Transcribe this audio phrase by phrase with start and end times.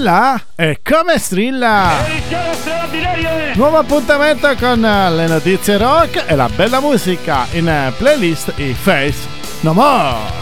[0.00, 0.40] strilla?
[0.56, 1.90] E come strilla?
[3.54, 9.28] Nuovo appuntamento con le notizie rock e la bella musica in playlist i Face
[9.60, 10.39] No More.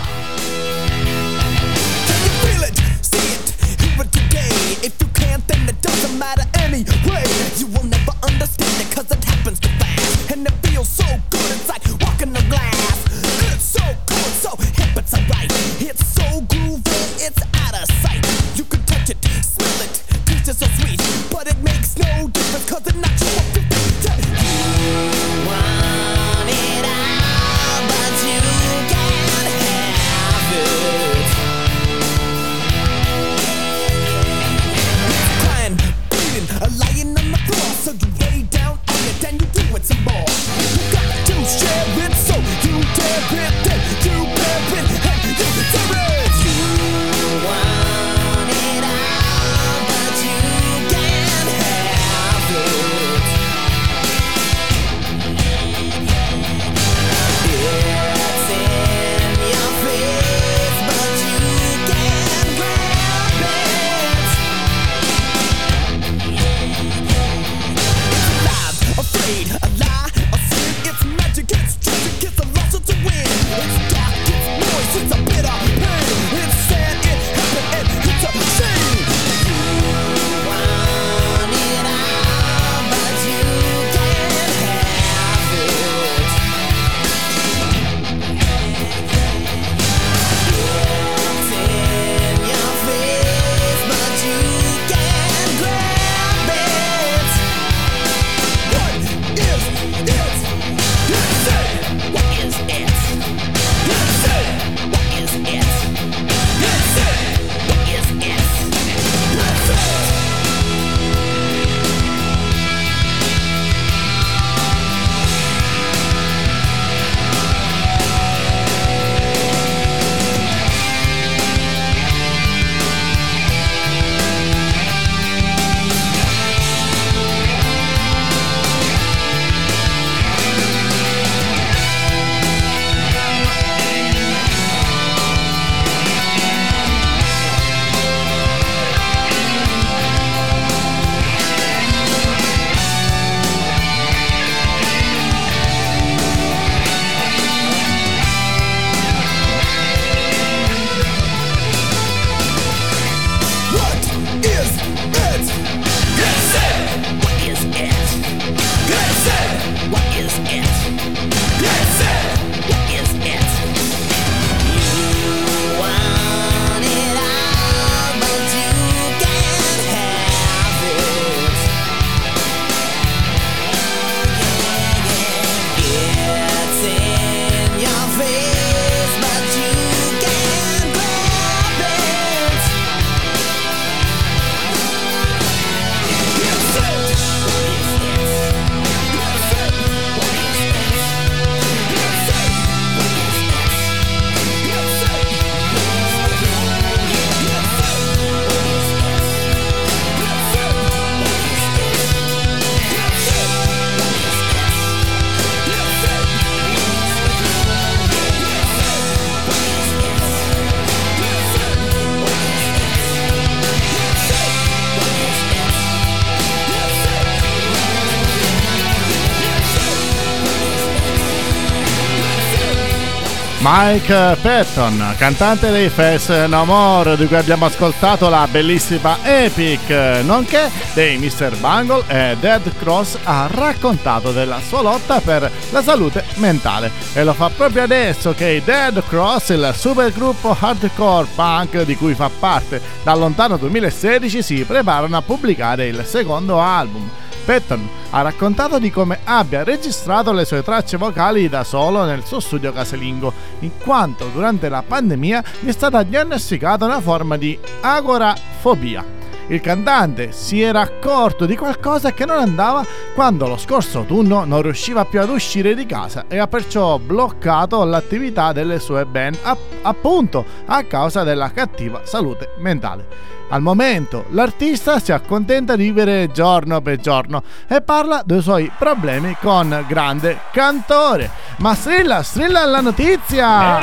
[223.70, 229.90] Mike Patton, cantante dei Face No More, di cui abbiamo ascoltato la bellissima Epic,
[230.22, 231.54] nonché dei Mr.
[231.58, 236.90] Bungle e Dead Cross, ha raccontato della sua lotta per la salute mentale.
[237.12, 242.14] E lo fa proprio adesso che i Dead Cross, il supergruppo hardcore punk di cui
[242.14, 247.06] fa parte dal lontano 2016, si preparano a pubblicare il secondo album.
[247.48, 252.40] Patton ha raccontato di come abbia registrato le sue tracce vocali da solo nel suo
[252.40, 259.02] studio casalingo, in quanto durante la pandemia gli è stata diagnosticata una forma di agorafobia.
[259.46, 262.84] Il cantante si era accorto di qualcosa che non andava
[263.14, 267.82] quando lo scorso autunno non riusciva più ad uscire di casa e ha perciò bloccato
[267.82, 269.38] l'attività delle sue band
[269.80, 273.37] appunto a causa della cattiva salute mentale.
[273.50, 279.36] Al momento l'artista si accontenta di vivere giorno per giorno e parla dei suoi problemi
[279.40, 281.30] con grande cantore.
[281.58, 283.80] Ma strilla, strilla la notizia!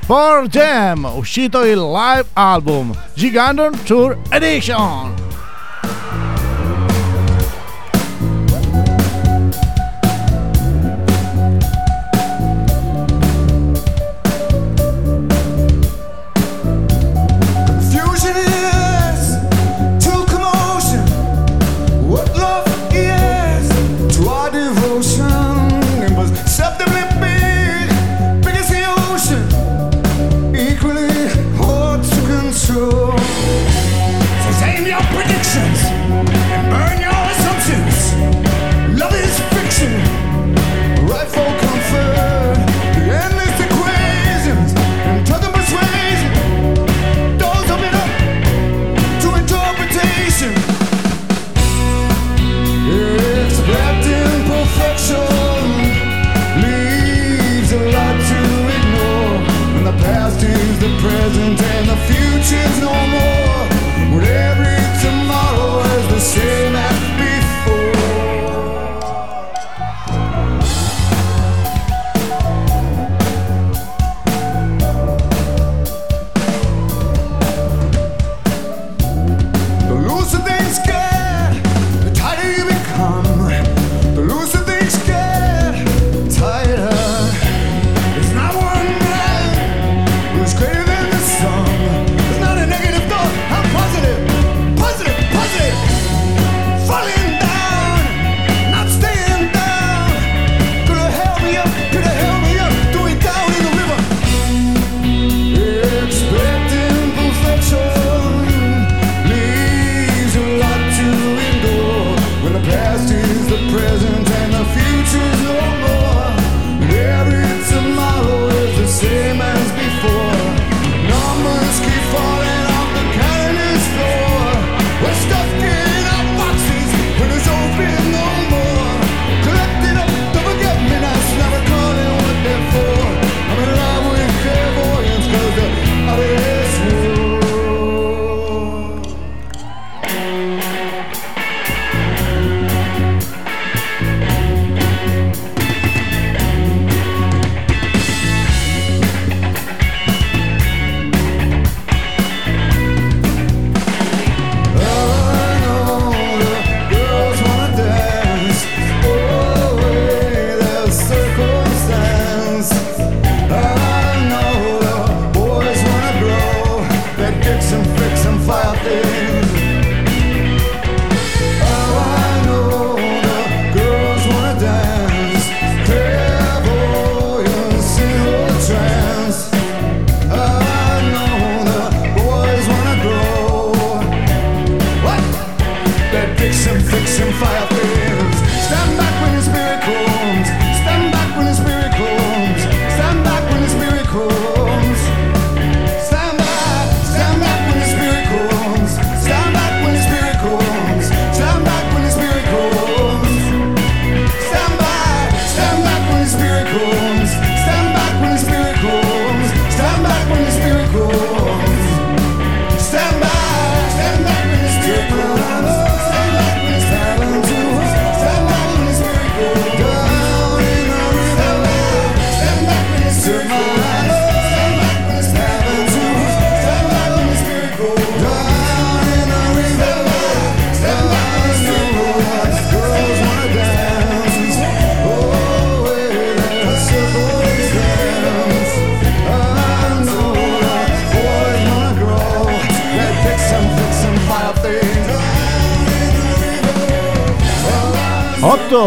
[0.00, 5.19] For Jam, uscito il live album Giganton Tour Edition!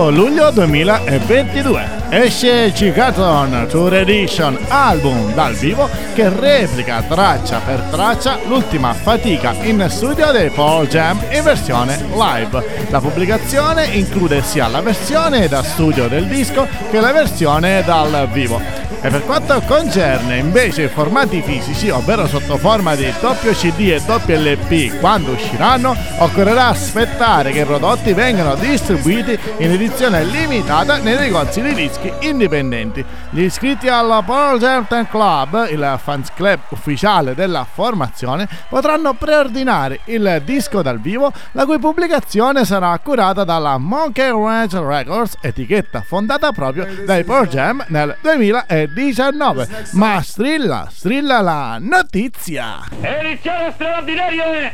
[0.10, 8.93] Luglio 2022 esce Cicaton Tour Edition album dal vivo che replica traccia per traccia l'ultima
[8.93, 12.88] fatica in studio dei Paul Jam in versione live.
[12.89, 18.84] La pubblicazione include sia la versione da studio del disco che la versione dal vivo.
[19.05, 24.01] E per quanto concerne invece i formati fisici, ovvero sotto forma di doppio CD e
[24.05, 31.17] doppio LP, quando usciranno, occorrerà aspettare che i prodotti vengano distribuiti in edizione limitata nei
[31.17, 33.03] negozi di dischi indipendenti.
[33.29, 40.41] Gli iscritti alla Paul Certain Club, il fans club ufficiale della formazione, potranno preordinare il
[40.45, 46.88] disco dal vivo, la cui pubblicazione sarà curata dalla Monkey Ranch Records, etichetta fondata proprio
[47.05, 49.67] dai Pearl Jam nel 2019.
[49.93, 52.79] Ma strilla, strilla la notizia!
[53.01, 54.72] Edizione straordinaria!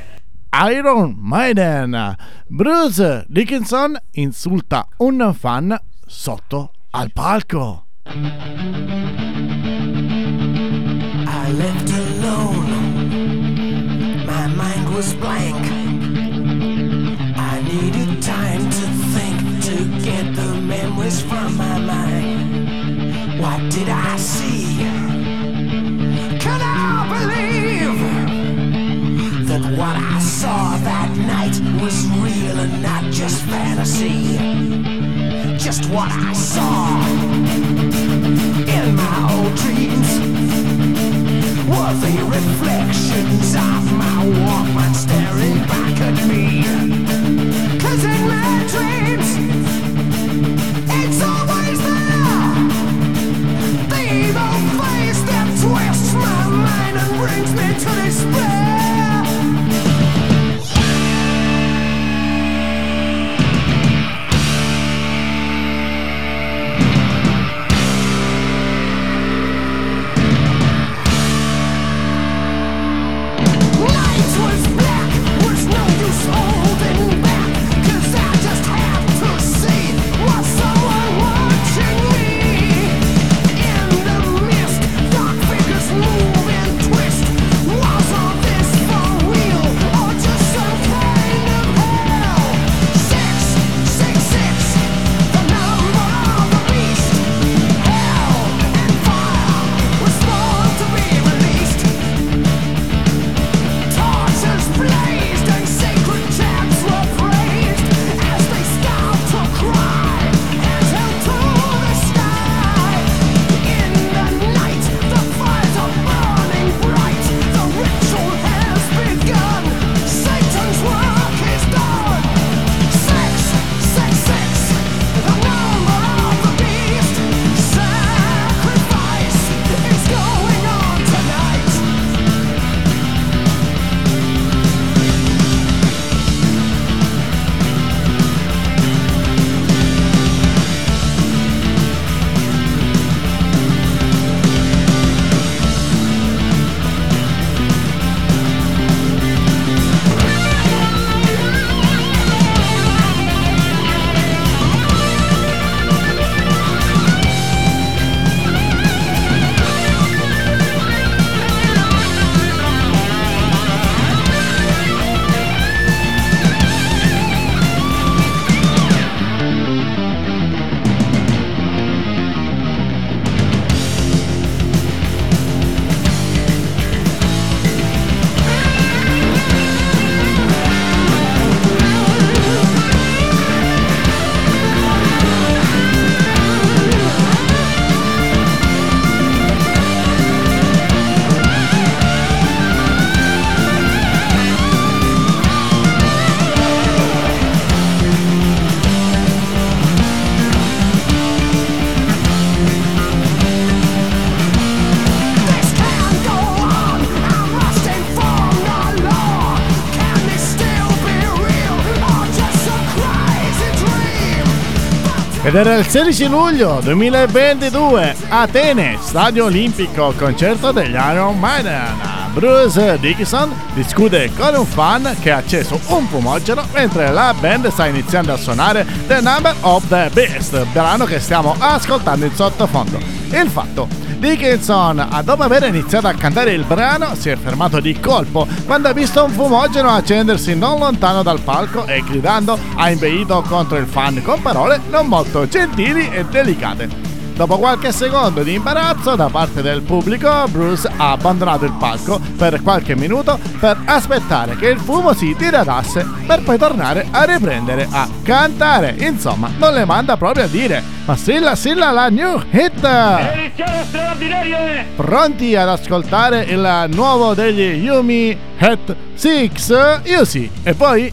[0.71, 2.15] Iron Maiden.
[2.47, 7.85] Bruce Dickinson insulta un fan sotto al palco.
[8.05, 8.11] I
[11.51, 13.05] left alone.
[14.25, 15.67] My mind was blank.
[17.37, 22.67] I needed time to think to get the memories from my mind.
[23.39, 24.77] What did I see?
[26.39, 27.99] Can I believe
[29.47, 34.98] that what I saw that night was real and not just fantasy?
[35.59, 37.03] Just what I saw
[38.65, 40.09] in my old dreams
[41.67, 46.63] were the reflections of my Walkman staring back at me.
[47.77, 49.29] Cause in my dreams,
[50.89, 52.55] it's always there.
[53.89, 58.48] The evil face that twists my mind and brings me to despair.
[215.49, 221.95] Ed era il 16 luglio 2022, Atene, Stadio Olimpico, concerto degli Iron Maiden.
[222.33, 227.87] Bruce Dickinson discute con un fan che ha acceso un fumogeno mentre la band sta
[227.87, 232.99] iniziando a suonare The Number of the Beast, brano che stiamo ascoltando in sottofondo.
[233.31, 238.45] Il fatto Dickinson, dopo aver iniziato a cantare il brano, si è fermato di colpo
[238.65, 243.77] quando ha visto un fumogeno accendersi non lontano dal palco e gridando ha impedito contro
[243.77, 247.08] il fan con parole non molto gentili e delicate.
[247.39, 252.61] Dopo qualche secondo di imbarazzo da parte del pubblico, Bruce ha abbandonato il palco per
[252.61, 258.09] qualche minuto per aspettare che il fumo si diradasse per poi tornare a riprendere a
[258.23, 258.93] cantare.
[258.97, 262.81] Insomma, non le manda proprio a dire, ma strilla strilla la new hit!
[264.97, 269.51] Pronti ad ascoltare il nuovo degli Yumi Hat 6?
[270.07, 270.51] Io sì.
[270.61, 271.09] E poi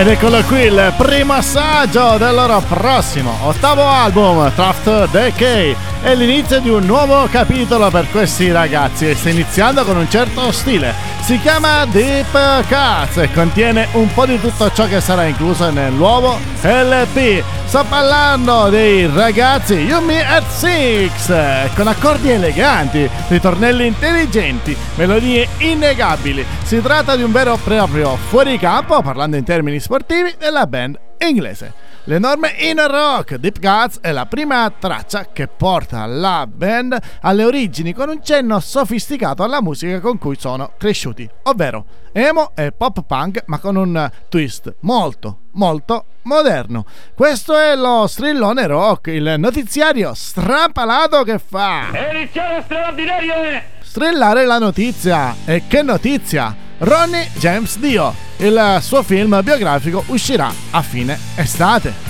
[0.00, 5.89] Ed eccolo qui il primo assaggio del loro prossimo ottavo album, Traft Decay.
[6.02, 10.50] È l'inizio di un nuovo capitolo per questi ragazzi e sta iniziando con un certo
[10.50, 10.94] stile.
[11.20, 12.32] Si chiama Deep
[12.66, 17.44] Cuts e contiene un po' di tutto ciò che sarà incluso nel nuovo LP.
[17.66, 26.44] Sto parlando dei ragazzi Yumi at Six con accordi eleganti, ritornelli intelligenti, melodie innegabili.
[26.62, 31.89] Si tratta di un vero e proprio fuoricampo, parlando in termini sportivi, della band inglese.
[32.04, 37.92] L'enorme inner rock Deep Guts è la prima traccia che porta la band alle origini
[37.92, 43.42] con un cenno sofisticato alla musica con cui sono cresciuti, ovvero emo e pop punk
[43.46, 46.86] ma con un twist molto molto moderno.
[47.14, 53.62] Questo è lo strillone rock, il notiziario strampalato che fa Edizione straordinaria.
[53.90, 55.34] Strillare la notizia.
[55.44, 56.54] E che notizia!
[56.78, 58.14] Ronnie James Dio.
[58.36, 62.09] Il suo film biografico uscirà a fine estate.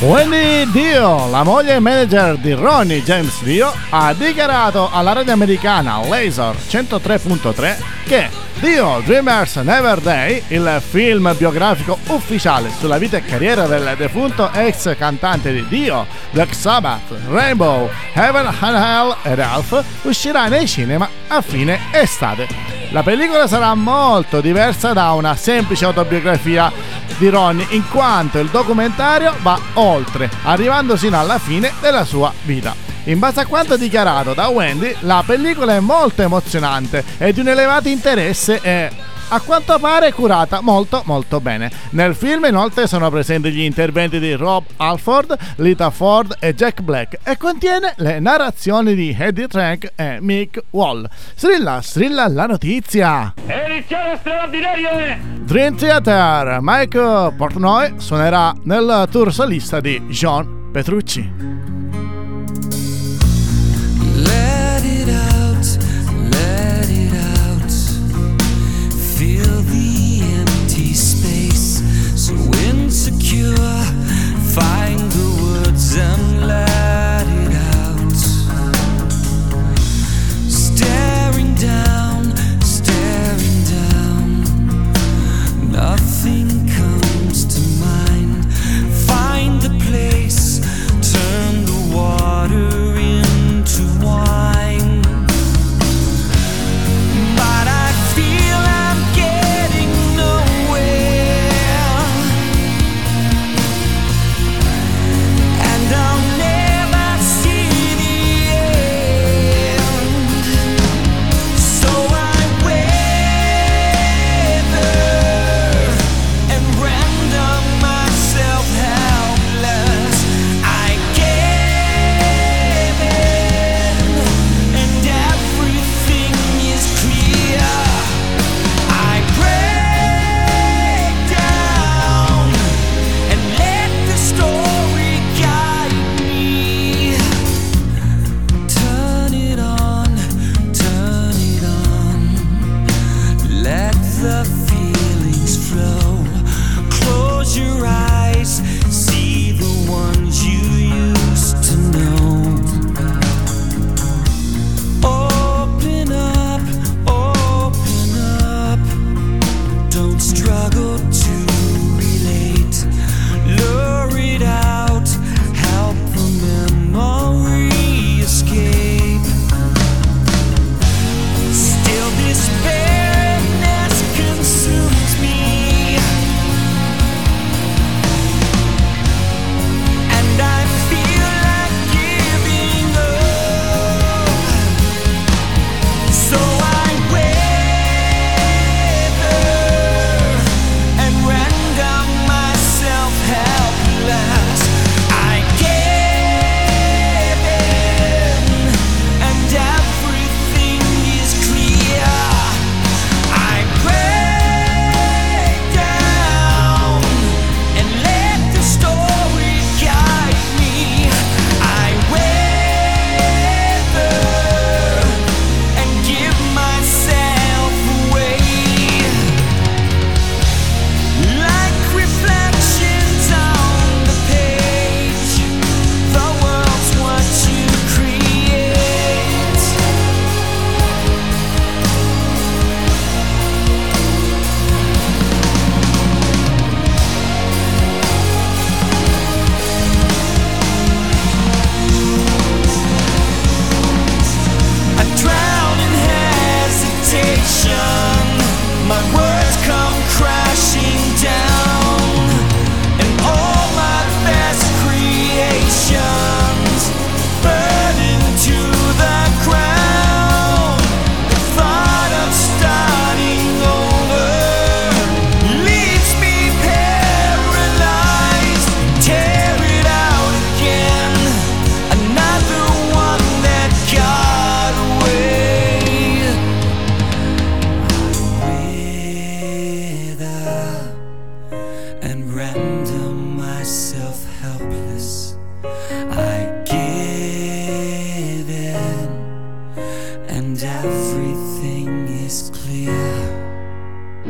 [0.00, 6.00] Wendy Dio, la moglie e manager di Ronnie James Dio, ha dichiarato alla radio americana
[6.08, 13.66] Laser 103.3 che Dio Dreamers Never Day, il film biografico ufficiale sulla vita e carriera
[13.66, 20.48] del defunto ex cantante di Dio, Black Sabbath, Rainbow, Heaven and Hell e Ralph, uscirà
[20.48, 22.48] nei cinema a fine estate.
[22.92, 26.72] La pellicola sarà molto diversa da una semplice autobiografia
[27.20, 32.74] di Ronnie in quanto il documentario va oltre, arrivando sino alla fine della sua vita.
[33.04, 37.48] In base a quanto dichiarato da Wendy, la pellicola è molto emozionante e di un
[37.48, 38.90] elevato interesse e
[39.30, 41.70] a quanto pare curata molto molto bene.
[41.90, 47.18] Nel film inoltre sono presenti gli interventi di Rob Alford, Lita Ford e Jack Black
[47.22, 51.08] e contiene le narrazioni di Eddie Trank e Mick Wall.
[51.34, 53.34] Strilla, strilla la notizia!
[53.46, 55.18] Edizione straordinaria è...
[55.40, 61.79] Dream Theater, Mike Portnoy suonerà nel tour solista di John Petrucci.
[86.04, 86.49] assim.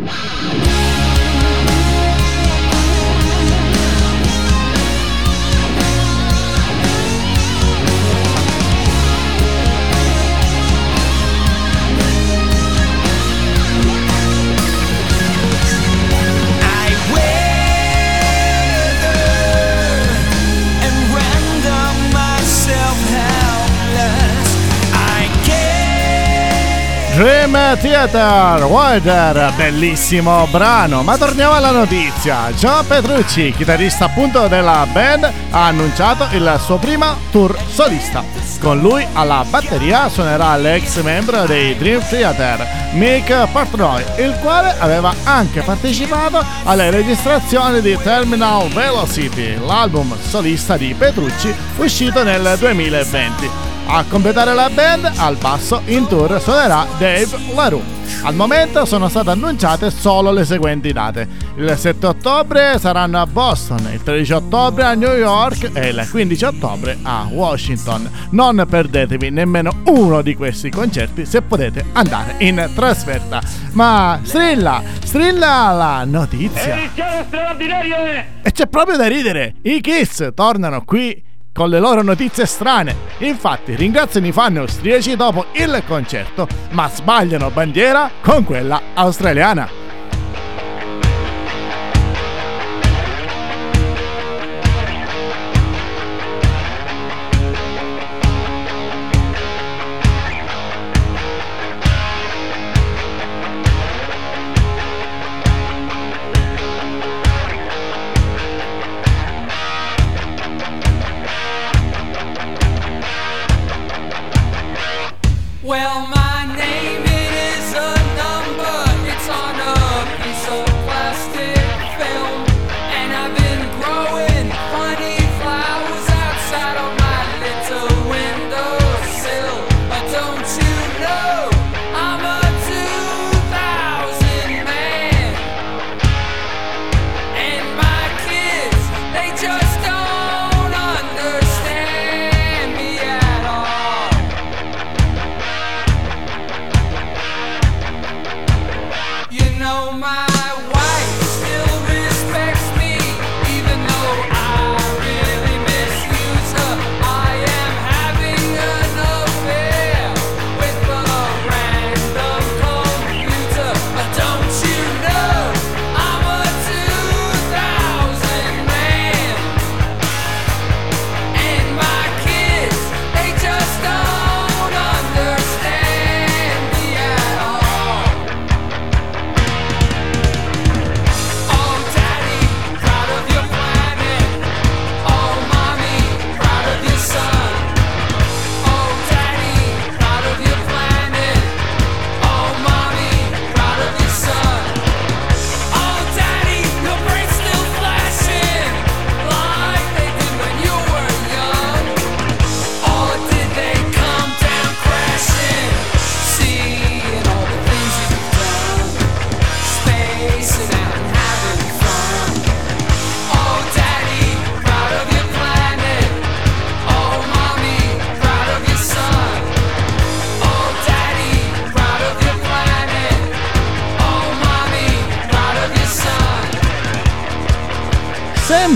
[0.03, 0.50] Yeah.
[28.09, 31.03] Theater Wider, bellissimo brano.
[31.03, 32.51] Ma torniamo alla notizia.
[32.53, 38.25] John Petrucci, chitarrista appunto della band, ha annunciato il suo primo tour solista.
[38.59, 45.13] Con lui alla batteria suonerà l'ex membro dei Dream Theater, Mick Portnoy, il quale aveva
[45.25, 53.70] anche partecipato alle registrazioni di Terminal Velocity, l'album solista di Petrucci uscito nel 2020.
[53.87, 57.99] A completare la band, al basso in tour suonerà Dave LaRue.
[58.23, 61.27] Al momento sono state annunciate solo le seguenti date.
[61.57, 66.45] Il 7 ottobre saranno a Boston, il 13 ottobre a New York e il 15
[66.45, 68.11] ottobre a Washington.
[68.31, 73.41] Non perdetevi nemmeno uno di questi concerti se potete andare in trasferta.
[73.73, 76.77] Ma strilla, strilla la notizia.
[76.77, 76.91] E
[78.53, 81.29] c'è proprio da ridere, i Kiss tornano qui
[81.61, 82.97] con le loro notizie strane.
[83.19, 89.80] Infatti ringraziano i fan austriaci dopo il concerto, ma sbagliano bandiera con quella australiana.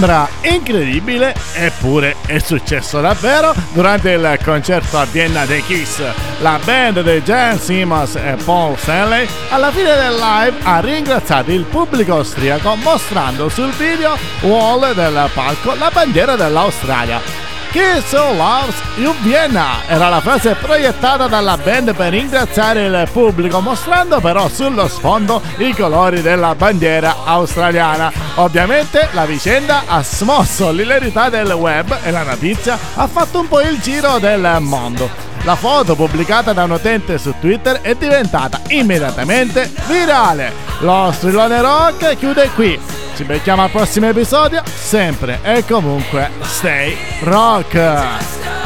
[0.04, 6.02] Sembra incredibile, eppure è successo davvero durante il concerto a Vienna dei Kiss.
[6.40, 11.64] La band di Jan Simmons e Paul Stanley alla fine del live ha ringraziato il
[11.64, 17.43] pubblico austriaco mostrando sul video wall del palco la bandiera dell'Australia.
[17.74, 24.20] Kiss loves you Vienna era la frase proiettata dalla band per ringraziare il pubblico, mostrando
[24.20, 28.12] però sullo sfondo i colori della bandiera australiana.
[28.36, 33.60] Ovviamente la vicenda ha smosso l'ilarità del web e la notizia ha fatto un po'
[33.60, 35.10] il giro del mondo.
[35.42, 40.52] La foto pubblicata da un utente su Twitter è diventata immediatamente virale.
[40.78, 43.03] Lo strillone rock chiude qui.
[43.14, 48.63] Ci becchiamo al prossimo episodio, sempre e comunque stay rock!